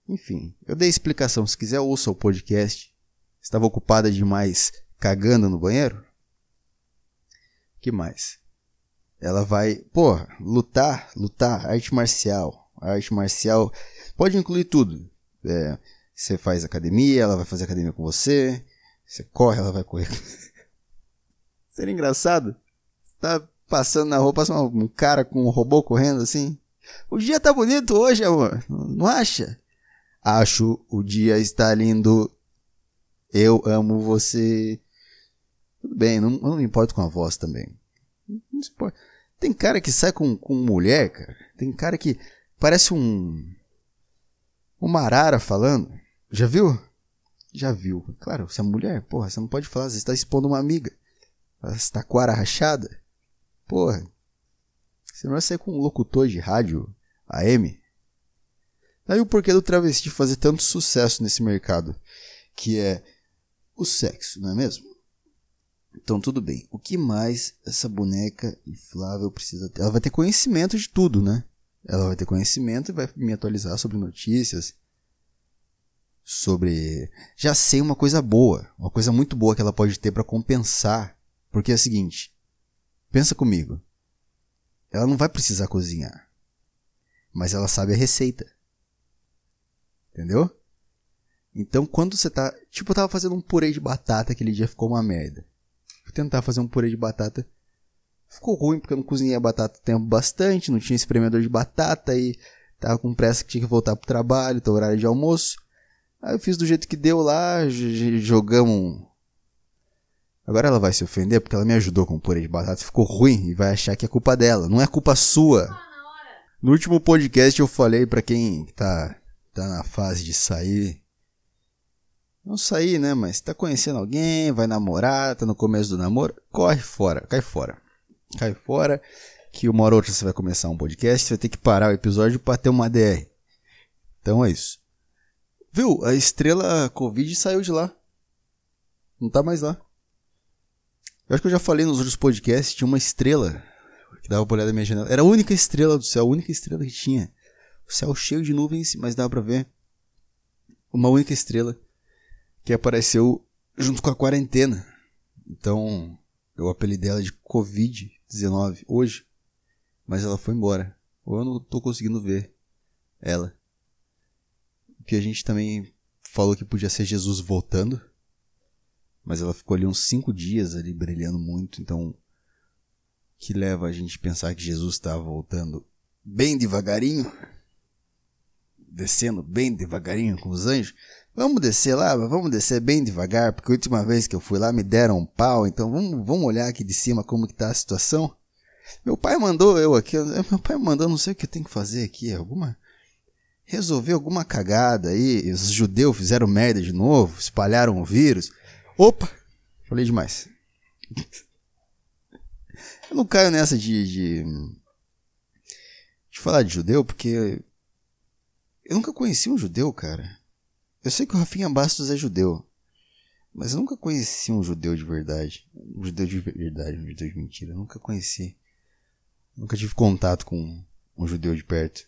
Enfim, 0.09 0.55
eu 0.65 0.75
dei 0.75 0.89
explicação. 0.89 1.45
Se 1.45 1.55
quiser, 1.55 1.79
ouça 1.79 2.09
o 2.09 2.15
podcast. 2.15 2.91
Estava 3.39 3.67
ocupada 3.67 4.11
demais 4.11 4.71
cagando 4.99 5.47
no 5.47 5.59
banheiro? 5.59 6.03
que 7.79 7.91
mais? 7.91 8.39
Ela 9.19 9.45
vai, 9.45 9.75
porra, 9.93 10.27
lutar, 10.39 11.11
lutar, 11.15 11.67
arte 11.67 11.93
marcial. 11.93 12.71
Arte 12.81 13.13
marcial 13.13 13.71
pode 14.17 14.35
incluir 14.37 14.65
tudo. 14.65 15.07
É, 15.45 15.77
você 16.15 16.35
faz 16.35 16.65
academia, 16.65 17.21
ela 17.21 17.35
vai 17.35 17.45
fazer 17.45 17.65
academia 17.65 17.93
com 17.93 18.01
você. 18.01 18.65
Você 19.05 19.23
corre, 19.25 19.59
ela 19.59 19.71
vai 19.71 19.83
correr. 19.83 20.09
Seria 21.69 21.93
engraçado. 21.93 22.55
Tá 23.19 23.47
passando 23.71 24.09
na 24.09 24.17
rua, 24.17 24.33
passa 24.33 24.53
um 24.61 24.87
cara 24.89 25.23
com 25.23 25.45
um 25.45 25.49
robô 25.49 25.81
correndo 25.81 26.21
assim. 26.21 26.59
O 27.09 27.17
dia 27.17 27.39
tá 27.39 27.53
bonito 27.53 27.97
hoje, 27.97 28.21
amor. 28.21 28.61
Não 28.69 29.07
acha? 29.07 29.57
Acho 30.21 30.85
o 30.89 31.01
dia 31.01 31.39
está 31.39 31.73
lindo. 31.73 32.29
Eu 33.33 33.63
amo 33.65 34.01
você. 34.01 34.77
Tudo 35.81 35.95
bem, 35.95 36.19
não, 36.19 36.31
não 36.31 36.57
me 36.57 36.63
importo 36.63 36.93
com 36.93 37.01
a 37.01 37.07
voz 37.07 37.37
também. 37.37 37.73
Tem 39.39 39.53
cara 39.53 39.79
que 39.79 39.91
sai 39.91 40.11
com, 40.11 40.35
com 40.35 40.53
mulher, 40.53 41.09
cara. 41.09 41.35
Tem 41.57 41.71
cara 41.71 41.97
que 41.97 42.19
parece 42.59 42.93
um. 42.93 43.49
Uma 44.79 45.01
arara 45.01 45.39
falando. 45.39 45.89
Já 46.29 46.45
viu? 46.45 46.77
Já 47.53 47.71
viu. 47.71 48.05
Claro, 48.19 48.49
se 48.49 48.59
é 48.59 48.63
mulher, 48.63 49.01
porra, 49.03 49.29
você 49.29 49.39
não 49.39 49.47
pode 49.47 49.67
falar, 49.67 49.89
você 49.89 49.97
está 49.97 50.13
expondo 50.13 50.49
uma 50.49 50.59
amiga. 50.59 50.91
Você 51.61 51.89
tá 51.89 52.03
com 52.03 52.19
a 52.19 52.25
rachada. 52.25 53.00
Porra. 53.71 54.05
Você 55.05 55.27
não 55.27 55.31
vai 55.31 55.41
sair 55.41 55.57
com 55.57 55.71
um 55.71 55.79
locutor 55.79 56.27
de 56.27 56.39
rádio 56.39 56.93
AM? 57.25 57.81
Daí 59.07 59.21
o 59.21 59.25
porquê 59.25 59.53
do 59.53 59.61
travesti 59.61 60.09
fazer 60.09 60.35
tanto 60.35 60.61
sucesso 60.61 61.23
nesse 61.23 61.41
mercado, 61.41 61.95
que 62.53 62.77
é 62.77 63.01
o 63.73 63.85
sexo, 63.85 64.41
não 64.41 64.51
é 64.51 64.55
mesmo? 64.55 64.83
Então 65.95 66.19
tudo 66.19 66.41
bem. 66.41 66.67
O 66.69 66.77
que 66.77 66.97
mais 66.97 67.53
essa 67.65 67.87
boneca 67.87 68.59
inflável 68.67 69.31
precisa 69.31 69.69
ter? 69.69 69.83
Ela 69.83 69.91
vai 69.91 70.01
ter 70.01 70.09
conhecimento 70.09 70.77
de 70.77 70.89
tudo, 70.89 71.21
né? 71.21 71.45
Ela 71.87 72.07
vai 72.07 72.15
ter 72.17 72.25
conhecimento 72.25 72.91
e 72.91 72.93
vai 72.93 73.09
me 73.15 73.31
atualizar 73.31 73.77
sobre 73.77 73.97
notícias. 73.97 74.75
Sobre. 76.25 77.09
Já 77.37 77.55
sei 77.55 77.79
uma 77.79 77.95
coisa 77.95 78.21
boa. 78.21 78.69
Uma 78.77 78.91
coisa 78.91 79.13
muito 79.13 79.33
boa 79.33 79.55
que 79.55 79.61
ela 79.61 79.71
pode 79.71 79.97
ter 79.97 80.11
para 80.11 80.25
compensar. 80.25 81.17
Porque 81.49 81.71
é 81.71 81.75
o 81.75 81.77
seguinte. 81.77 82.30
Pensa 83.11 83.35
comigo. 83.35 83.81
Ela 84.89 85.07
não 85.07 85.17
vai 85.17 85.29
precisar 85.29 85.67
cozinhar. 85.67 86.29
Mas 87.33 87.53
ela 87.53 87.67
sabe 87.67 87.93
a 87.93 87.97
receita. 87.97 88.45
Entendeu? 90.11 90.49
Então 91.53 91.85
quando 91.85 92.15
você 92.15 92.29
tá. 92.29 92.53
Tipo, 92.69 92.91
eu 92.91 92.95
tava 92.95 93.09
fazendo 93.09 93.35
um 93.35 93.41
purê 93.41 93.71
de 93.71 93.79
batata 93.79 94.31
aquele 94.31 94.51
dia 94.51 94.67
ficou 94.67 94.89
uma 94.89 95.03
merda. 95.03 95.45
Fui 96.03 96.13
tentar 96.13 96.41
fazer 96.41 96.59
um 96.59 96.67
purê 96.67 96.89
de 96.89 96.97
batata. 96.97 97.45
Ficou 98.29 98.55
ruim 98.55 98.79
porque 98.79 98.93
eu 98.93 98.97
não 98.97 99.03
cozinhei 99.03 99.35
a 99.35 99.39
batata 99.39 99.79
tempo 99.83 100.05
bastante, 100.05 100.71
não 100.71 100.79
tinha 100.79 100.95
espremedor 100.95 101.41
de 101.41 101.49
batata 101.49 102.15
e 102.15 102.37
tava 102.79 102.97
com 102.97 103.13
pressa 103.13 103.43
que 103.43 103.51
tinha 103.51 103.63
que 103.63 103.69
voltar 103.69 103.95
pro 103.95 104.07
trabalho, 104.07 104.61
tô 104.61 104.71
horário 104.71 104.97
de 104.97 105.05
almoço. 105.05 105.57
Aí 106.21 106.35
eu 106.35 106.39
fiz 106.39 106.55
do 106.55 106.65
jeito 106.65 106.87
que 106.87 106.95
deu 106.95 107.19
lá, 107.19 107.67
jogamos. 107.67 109.10
Agora 110.45 110.67
ela 110.67 110.79
vai 110.79 110.91
se 110.91 111.03
ofender 111.03 111.39
porque 111.39 111.55
ela 111.55 111.65
me 111.65 111.74
ajudou 111.74 112.05
com 112.05 112.15
o 112.15 112.19
purê 112.19 112.41
de 112.41 112.48
batata, 112.48 112.83
ficou 112.83 113.05
ruim 113.05 113.48
e 113.48 113.53
vai 113.53 113.71
achar 113.71 113.95
que 113.95 114.05
é 114.05 114.10
culpa 114.10 114.36
dela, 114.36 114.67
não 114.67 114.81
é 114.81 114.88
culpa 114.88 115.15
sua. 115.15 115.69
No 116.62 116.71
último 116.71 117.00
podcast 117.00 117.60
eu 117.60 117.67
falei 117.67 118.05
para 118.05 118.21
quem 118.21 118.65
tá 118.75 119.15
tá 119.53 119.67
na 119.67 119.83
fase 119.83 120.24
de 120.24 120.33
sair 120.33 121.01
não 122.43 122.57
sair, 122.57 123.00
né? 123.00 123.13
Mas 123.13 123.39
tá 123.39 123.53
conhecendo 123.53 124.00
alguém, 124.00 124.51
vai 124.51 124.67
namorar, 124.67 125.36
tá 125.36 125.45
no 125.45 125.55
começo 125.55 125.91
do 125.91 125.98
namoro, 125.98 126.36
corre 126.51 126.79
fora, 126.79 127.21
cai 127.21 127.41
fora. 127.41 127.77
Cai 128.38 128.53
fora, 128.53 129.01
que 129.51 129.69
uma 129.69 129.83
hora 129.83 129.95
ou 129.95 130.00
outra 130.00 130.12
você 130.12 130.24
vai 130.24 130.33
começar 130.33 130.69
um 130.69 130.77
podcast, 130.77 131.27
você 131.27 131.33
vai 131.33 131.38
ter 131.38 131.50
que 131.50 131.57
parar 131.57 131.89
o 131.89 131.93
episódio 131.93 132.39
para 132.39 132.57
ter 132.57 132.69
uma 132.69 132.89
DR. 132.89 133.27
Então 134.21 134.43
é 134.43 134.50
isso. 134.50 134.79
Viu? 135.71 136.03
A 136.03 136.13
estrela 136.13 136.89
Covid 136.89 137.33
saiu 137.36 137.62
de 137.62 137.71
lá. 137.71 137.93
Não 139.19 139.29
tá 139.29 139.43
mais 139.43 139.62
lá. 139.62 139.79
Eu 141.31 141.35
acho 141.35 141.43
que 141.43 141.47
eu 141.47 141.51
já 141.51 141.59
falei 141.59 141.85
nos 141.85 141.95
outros 141.95 142.17
podcasts, 142.17 142.75
tinha 142.75 142.85
uma 142.85 142.97
estrela 142.97 143.63
que 144.21 144.27
dava 144.27 144.45
pra 144.45 144.55
olhar 144.55 144.65
da 144.65 144.73
minha 144.73 144.83
janela. 144.83 145.07
Era 145.07 145.21
a 145.21 145.23
única 145.23 145.53
estrela 145.53 145.97
do 145.97 146.03
céu, 146.03 146.23
a 146.23 146.29
única 146.29 146.51
estrela 146.51 146.83
que 146.83 146.91
tinha. 146.91 147.31
O 147.88 147.93
céu 147.93 148.13
cheio 148.13 148.43
de 148.43 148.53
nuvens, 148.53 148.95
mas 148.95 149.15
dava 149.15 149.29
pra 149.29 149.39
ver. 149.39 149.65
Uma 150.91 151.07
única 151.07 151.31
estrela 151.31 151.79
que 152.65 152.73
apareceu 152.73 153.47
junto 153.77 154.01
com 154.01 154.09
a 154.09 154.15
quarentena. 154.15 154.85
Então, 155.47 156.19
eu 156.57 156.67
apelidei 156.67 157.09
ela 157.09 157.23
de 157.23 157.31
Covid-19 157.31 158.83
hoje, 158.85 159.25
mas 160.05 160.25
ela 160.25 160.38
foi 160.38 160.53
embora. 160.53 160.97
Ou 161.25 161.38
eu 161.38 161.45
não 161.45 161.61
tô 161.61 161.79
conseguindo 161.79 162.19
ver 162.19 162.53
ela. 163.21 163.55
Que 165.07 165.15
a 165.15 165.21
gente 165.21 165.45
também 165.45 165.93
falou 166.23 166.57
que 166.57 166.65
podia 166.65 166.89
ser 166.89 167.05
Jesus 167.05 167.39
voltando. 167.39 168.01
Mas 169.23 169.41
ela 169.41 169.53
ficou 169.53 169.75
ali 169.75 169.85
uns 169.85 169.99
cinco 170.07 170.33
dias 170.33 170.75
ali 170.75 170.93
brilhando 170.93 171.39
muito, 171.39 171.81
então 171.81 172.13
que 173.37 173.53
leva 173.53 173.87
a 173.87 173.91
gente 173.91 174.17
a 174.17 174.21
pensar 174.21 174.53
que 174.53 174.63
Jesus 174.63 174.95
está 174.95 175.17
voltando 175.17 175.85
bem 176.23 176.57
devagarinho, 176.57 177.31
descendo 178.77 179.41
bem 179.41 179.73
devagarinho 179.73 180.37
com 180.37 180.49
os 180.49 180.67
anjos. 180.67 180.93
Vamos 181.33 181.61
descer 181.61 181.95
lá, 181.95 182.15
vamos 182.15 182.51
descer 182.51 182.79
bem 182.79 183.03
devagar, 183.03 183.53
porque 183.53 183.71
a 183.71 183.75
última 183.75 184.03
vez 184.03 184.27
que 184.27 184.35
eu 184.35 184.39
fui 184.39 184.59
lá 184.59 184.71
me 184.71 184.83
deram 184.83 185.17
um 185.17 185.25
pau, 185.25 185.65
então 185.65 185.91
vamos, 185.91 186.25
vamos 186.25 186.45
olhar 186.45 186.67
aqui 186.67 186.83
de 186.83 186.93
cima 186.93 187.23
como 187.23 187.47
que 187.47 187.53
tá 187.53 187.69
a 187.69 187.73
situação. 187.73 188.35
Meu 189.05 189.15
pai 189.17 189.37
mandou 189.37 189.79
eu 189.79 189.95
aqui, 189.95 190.17
meu 190.49 190.59
pai 190.59 190.77
mandou, 190.77 191.07
não 191.07 191.17
sei 191.17 191.33
o 191.33 191.35
que 191.35 191.45
eu 191.45 191.49
tenho 191.49 191.65
que 191.65 191.71
fazer 191.71 192.03
aqui, 192.03 192.33
alguma 192.33 192.77
resolver 193.71 194.11
alguma 194.11 194.43
cagada 194.43 195.09
aí, 195.09 195.49
os 195.49 195.71
judeus 195.71 196.17
fizeram 196.17 196.45
merda 196.45 196.81
de 196.81 196.91
novo, 196.91 197.39
espalharam 197.39 198.01
o 198.01 198.05
vírus. 198.05 198.51
Opa, 199.03 199.27
falei 199.89 200.05
demais. 200.05 200.48
Eu 203.10 203.15
não 203.15 203.25
caio 203.25 203.50
nessa 203.50 203.75
de, 203.75 204.08
de, 204.08 204.43
de 206.29 206.39
falar 206.39 206.62
de 206.62 206.75
judeu, 206.75 207.03
porque 207.03 207.63
eu 208.86 208.96
nunca 208.96 209.12
conheci 209.12 209.50
um 209.50 209.58
judeu, 209.58 209.91
cara. 209.91 210.39
Eu 211.03 211.10
sei 211.10 211.25
que 211.25 211.36
o 211.36 211.38
Rafinha 211.38 211.67
Bastos 211.67 212.12
é 212.12 212.15
judeu. 212.15 212.63
Mas 213.51 213.74
eu 213.74 213.79
nunca 213.79 213.98
conheci 213.98 214.51
um 214.51 214.62
judeu 214.62 214.96
de 214.96 215.03
verdade. 215.03 215.67
Um 215.74 216.05
judeu 216.05 216.27
de 216.27 216.39
verdade, 216.39 216.98
um 216.98 217.08
judeu 217.08 217.27
de 217.27 217.36
mentira. 217.36 217.72
Eu 217.72 217.77
nunca 217.77 218.00
conheci. 218.00 218.55
Nunca 219.58 219.75
tive 219.75 219.96
contato 219.96 220.46
com 220.46 220.86
um 221.17 221.27
judeu 221.27 221.55
de 221.55 221.63
perto. 221.63 222.08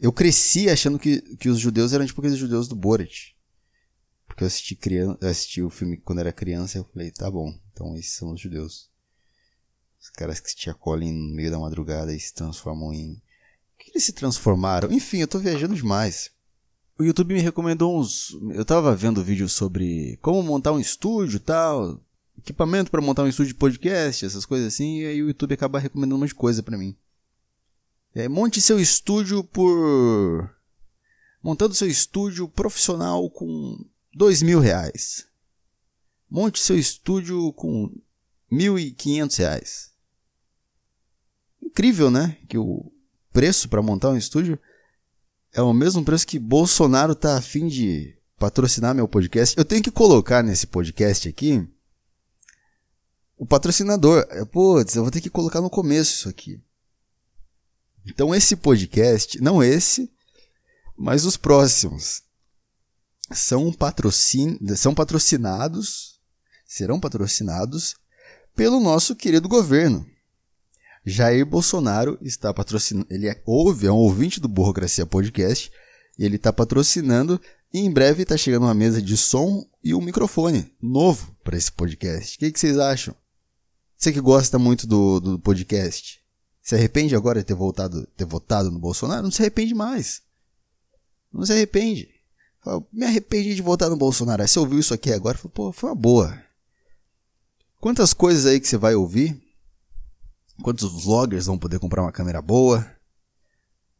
Eu 0.00 0.12
cresci 0.12 0.68
achando 0.68 0.98
que, 0.98 1.20
que 1.36 1.48
os 1.48 1.60
judeus 1.60 1.92
eram 1.92 2.04
tipo 2.04 2.20
aqueles 2.20 2.38
judeus 2.38 2.66
do 2.66 2.74
Borat. 2.74 3.35
Porque 4.36 4.44
eu 4.44 4.48
assisti, 4.48 4.76
criança, 4.76 5.18
assisti 5.26 5.62
o 5.62 5.70
filme 5.70 5.96
quando 5.96 6.18
era 6.18 6.30
criança 6.30 6.76
e 6.76 6.80
eu 6.82 6.84
falei, 6.92 7.10
tá 7.10 7.30
bom, 7.30 7.58
então 7.72 7.96
esses 7.96 8.12
são 8.12 8.34
os 8.34 8.38
judeus. 8.38 8.90
Os 9.98 10.10
caras 10.10 10.40
que 10.40 10.50
se 10.50 10.68
acolhem 10.68 11.10
no 11.10 11.34
meio 11.34 11.50
da 11.50 11.58
madrugada 11.58 12.14
e 12.14 12.20
se 12.20 12.34
transformam 12.34 12.92
em. 12.92 13.12
O 13.14 13.78
que 13.78 13.92
eles 13.92 14.04
se 14.04 14.12
transformaram? 14.12 14.92
Enfim, 14.92 15.20
eu 15.20 15.26
tô 15.26 15.38
viajando 15.38 15.74
demais. 15.74 16.30
O 16.98 17.02
YouTube 17.02 17.32
me 17.32 17.40
recomendou 17.40 17.98
uns. 17.98 18.36
Eu 18.50 18.62
tava 18.62 18.94
vendo 18.94 19.24
vídeos 19.24 19.54
sobre 19.54 20.18
como 20.18 20.42
montar 20.42 20.72
um 20.72 20.80
estúdio 20.80 21.40
tal, 21.40 21.98
equipamento 22.36 22.90
para 22.90 23.00
montar 23.00 23.22
um 23.22 23.28
estúdio 23.28 23.54
de 23.54 23.58
podcast, 23.58 24.26
essas 24.26 24.44
coisas 24.44 24.66
assim, 24.66 25.00
e 25.00 25.06
aí 25.06 25.22
o 25.22 25.28
YouTube 25.28 25.54
acaba 25.54 25.78
recomendando 25.78 26.16
um 26.16 26.18
monte 26.18 26.28
de 26.28 26.34
coisa 26.34 26.62
para 26.62 26.76
mim. 26.76 26.94
É, 28.14 28.28
monte 28.28 28.60
seu 28.60 28.78
estúdio 28.78 29.42
por. 29.42 30.54
Montando 31.42 31.72
seu 31.72 31.88
estúdio 31.88 32.46
profissional 32.50 33.30
com 33.30 33.82
dois 34.16 34.40
mil 34.40 34.58
reais. 34.58 35.26
Monte 36.28 36.58
seu 36.58 36.78
estúdio 36.78 37.52
com 37.52 37.94
mil 38.50 38.78
e 38.78 38.90
quinhentos 38.90 39.36
reais. 39.36 39.92
Incrível, 41.62 42.10
né? 42.10 42.38
Que 42.48 42.56
o 42.56 42.90
preço 43.30 43.68
para 43.68 43.82
montar 43.82 44.08
um 44.08 44.16
estúdio 44.16 44.58
é 45.52 45.60
o 45.60 45.74
mesmo 45.74 46.02
preço 46.02 46.26
que 46.26 46.38
Bolsonaro 46.38 47.14
tá 47.14 47.36
afim 47.36 47.68
de 47.68 48.16
patrocinar 48.38 48.94
meu 48.94 49.06
podcast. 49.06 49.56
Eu 49.56 49.64
tenho 49.64 49.82
que 49.82 49.90
colocar 49.90 50.42
nesse 50.42 50.66
podcast 50.66 51.28
aqui 51.28 51.68
o 53.36 53.44
patrocinador. 53.44 54.26
Putz, 54.46 54.96
eu 54.96 55.02
vou 55.02 55.10
ter 55.10 55.20
que 55.20 55.28
colocar 55.28 55.60
no 55.60 55.68
começo 55.68 56.14
isso 56.14 56.28
aqui. 56.28 56.58
Então 58.06 58.34
esse 58.34 58.56
podcast, 58.56 59.38
não 59.42 59.62
esse, 59.62 60.10
mas 60.96 61.26
os 61.26 61.36
próximos, 61.36 62.22
são, 63.32 63.72
patrocin... 63.72 64.58
são 64.76 64.94
patrocinados, 64.94 66.20
serão 66.66 67.00
patrocinados 67.00 67.96
pelo 68.54 68.80
nosso 68.80 69.14
querido 69.14 69.48
governo. 69.48 70.06
Jair 71.04 71.46
Bolsonaro 71.46 72.18
está 72.20 72.52
patrocinando. 72.52 73.06
Ele 73.08 73.28
é, 73.28 73.40
ouve, 73.46 73.86
é 73.86 73.92
um 73.92 73.96
ouvinte 73.96 74.40
do 74.40 74.48
Burocracia 74.48 75.06
Podcast. 75.06 75.70
E 76.18 76.24
ele 76.24 76.34
está 76.34 76.52
patrocinando. 76.52 77.40
E 77.72 77.78
em 77.78 77.90
breve 77.90 78.24
está 78.24 78.36
chegando 78.36 78.64
uma 78.64 78.74
mesa 78.74 79.00
de 79.00 79.16
som 79.16 79.64
e 79.84 79.94
um 79.94 80.00
microfone 80.00 80.72
novo 80.82 81.36
para 81.44 81.56
esse 81.56 81.70
podcast. 81.70 82.36
O 82.36 82.38
que, 82.40 82.50
que, 82.50 82.58
vocês 82.58 82.76
acham? 82.78 83.14
Você 83.96 84.12
que 84.12 84.20
gosta 84.20 84.58
muito 84.58 84.86
do, 84.86 85.20
do 85.20 85.38
podcast, 85.38 86.20
se 86.60 86.74
arrepende 86.74 87.14
agora 87.14 87.38
de 87.38 87.46
ter, 87.46 87.54
voltado, 87.54 88.06
ter 88.16 88.24
votado 88.24 88.70
no 88.70 88.78
Bolsonaro? 88.78 89.22
Não 89.22 89.30
se 89.30 89.42
arrepende 89.42 89.74
mais. 89.74 90.22
Não 91.32 91.46
se 91.46 91.52
arrepende. 91.52 92.08
Me 92.92 93.06
arrependi 93.06 93.54
de 93.54 93.62
votar 93.62 93.88
no 93.88 93.96
Bolsonaro. 93.96 94.42
Aí 94.42 94.48
você 94.48 94.58
ouviu 94.58 94.78
isso 94.78 94.94
aqui 94.94 95.12
agora, 95.12 95.38
falou, 95.38 95.52
pô, 95.52 95.72
foi 95.72 95.90
uma 95.90 95.96
boa. 95.96 96.42
Quantas 97.80 98.12
coisas 98.12 98.46
aí 98.46 98.58
que 98.58 98.66
você 98.66 98.76
vai 98.76 98.94
ouvir 98.94 99.40
Quantos 100.62 101.04
vloggers 101.04 101.46
vão 101.46 101.58
poder 101.58 101.78
comprar 101.78 102.02
uma 102.02 102.12
câmera 102.12 102.40
boa? 102.40 102.90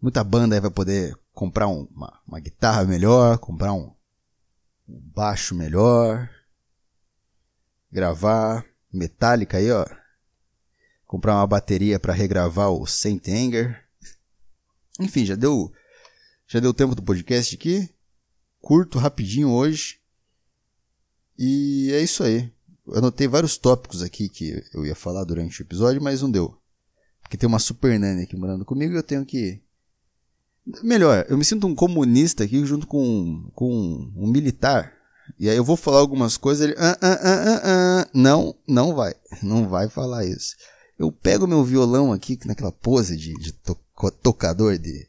Muita 0.01 0.25
banda 0.25 0.55
aí 0.55 0.61
vai 0.61 0.71
poder 0.71 1.17
comprar 1.33 1.69
um, 1.69 1.87
uma, 1.95 2.21
uma, 2.27 2.41
guitarra 2.41 2.85
melhor, 2.85 3.39
comprar 3.39 3.73
um, 3.73 3.93
um 4.89 5.01
baixo 5.15 5.55
melhor, 5.55 6.29
gravar 7.93 8.65
metálica 8.93 9.59
aí, 9.59 9.71
ó. 9.71 9.85
Comprar 11.07 11.35
uma 11.35 11.47
bateria 11.47 12.01
para 12.01 12.13
regravar 12.13 12.71
o 12.71 12.87
Saint 12.87 13.29
Anger. 13.29 13.85
Enfim, 14.99 15.25
já 15.25 15.37
deu 15.37 15.73
já 16.49 16.59
deu 16.59 16.73
tempo 16.73 16.95
do 16.95 17.03
podcast 17.03 17.55
aqui. 17.55 17.89
Curto 18.67 18.99
rapidinho 18.99 19.49
hoje. 19.49 20.01
E 21.39 21.89
é 21.93 22.01
isso 22.01 22.25
aí. 22.25 22.53
Eu 22.85 22.97
anotei 22.97 23.29
vários 23.29 23.57
tópicos 23.57 24.03
aqui 24.03 24.29
que 24.29 24.61
eu 24.75 24.85
ia 24.85 24.97
falar 24.97 25.23
durante 25.23 25.61
o 25.61 25.63
episódio, 25.63 26.03
mas 26.03 26.21
não 26.21 26.29
deu. 26.29 26.53
Porque 27.23 27.37
tem 27.37 27.47
uma 27.47 27.61
super 27.61 27.97
nani 27.97 28.25
aqui 28.25 28.37
morando 28.37 28.65
comigo 28.65 28.93
e 28.93 28.97
eu 28.97 29.05
tenho 29.05 29.25
que. 29.25 29.61
Melhor, 30.83 31.25
eu 31.29 31.39
me 31.39 31.45
sinto 31.45 31.65
um 31.65 31.77
comunista 31.77 32.43
aqui 32.43 32.67
junto 32.67 32.89
com, 32.89 33.49
com 33.55 34.11
um 34.17 34.27
militar. 34.27 34.93
E 35.39 35.49
aí 35.49 35.57
eu 35.57 35.63
vou 35.63 35.77
falar 35.77 35.99
algumas 35.99 36.37
coisas, 36.37 36.67
ele. 36.67 36.75
Ah, 36.77 36.99
ah, 37.01 37.21
ah, 37.23 37.45
ah, 37.45 37.61
ah. 38.03 38.09
Não, 38.13 38.53
não 38.67 38.97
vai. 38.97 39.15
Não 39.45 39.69
vai 39.69 39.89
falar 39.89 40.25
isso. 40.25 40.57
Eu 40.99 41.13
pego 41.13 41.47
meu 41.47 41.63
violão 41.63 42.13
aqui, 42.13 42.37
naquela 42.45 42.73
pose 42.73 43.17
de, 43.17 43.33
de 43.35 43.53
to 43.53 43.79
tocador 44.21 44.77
de 44.77 45.09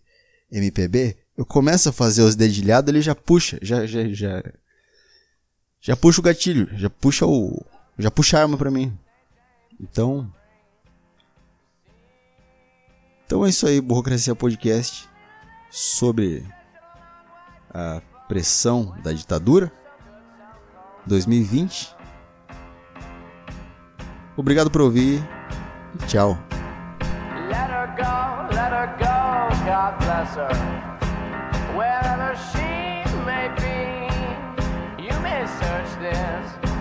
MPB, 0.52 1.18
eu 1.38 1.46
começo 1.46 1.88
a 1.88 1.94
fazer 1.94 2.24
os 2.24 2.36
dedilhados, 2.36 2.90
ele 2.90 3.02
já 3.02 3.14
puxa, 3.14 3.60
já, 3.62 3.86
já, 3.86 4.08
já, 4.10 4.44
já 5.80 5.96
puxa 5.96 6.20
o 6.20 6.24
gatilho, 6.24 6.68
já 6.74 6.90
puxa 6.90 7.28
o. 7.28 7.64
Já 8.00 8.10
puxa 8.10 8.38
a 8.38 8.42
arma 8.42 8.58
pra 8.58 8.72
mim. 8.72 8.98
Então. 9.80 10.32
Então 13.26 13.46
é 13.46 13.50
isso 13.50 13.68
aí, 13.68 13.80
Burocracia 13.80 14.36
Podcast. 14.36 15.08
Sobre 15.70 16.44
a 17.72 18.02
pressão 18.28 18.98
da 19.04 19.12
ditadura 19.12 19.72
2020. 21.06 21.96
Obrigado 24.36 24.72
por 24.72 24.82
ouvir 24.82 25.22
e 25.96 26.06
tchau. 26.08 26.38
Let 27.50 27.70
her 27.70 27.96
go, 27.96 28.56
let 28.56 28.72
her 28.72 28.88
go, 28.98 29.66
God 29.66 29.98
bless 30.00 30.36
her. 30.36 30.97
wherever 31.78 32.36
she 32.52 33.06
may 33.24 33.48
be. 33.62 35.04
You 35.04 35.14
may 35.20 35.46
search 35.46 36.00
this. 36.00 36.77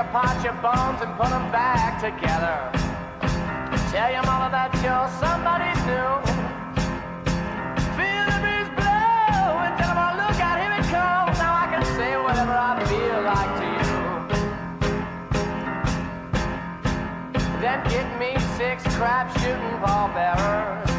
Apart 0.00 0.42
your 0.42 0.54
bones 0.64 1.02
and 1.02 1.14
put 1.20 1.28
them 1.28 1.52
back 1.52 2.00
together. 2.00 2.72
Tell 3.92 4.10
your 4.10 4.24
mama 4.24 4.48
that 4.48 4.72
you're 4.80 5.08
somebody 5.20 5.68
new. 5.84 6.12
Feel 8.00 8.24
the 8.32 8.38
breeze 8.40 8.70
blow 8.80 9.60
and 9.60 9.76
tell 9.76 9.92
them, 9.92 10.00
oh, 10.00 10.16
look 10.16 10.40
out, 10.40 10.56
here 10.56 10.72
it 10.72 10.88
comes. 10.88 11.36
Now 11.36 11.52
I 11.52 11.66
can 11.68 11.84
say 12.00 12.16
whatever 12.16 12.56
I 12.56 12.80
feel 12.88 13.20
like 13.28 13.52
to 13.60 13.66
you. 13.76 14.00
Then 17.60 17.78
get 17.92 18.08
me 18.18 18.32
six 18.56 18.80
crap 18.96 19.28
shooting 19.38 19.76
ball 19.84 20.08
bearers. 20.16 20.90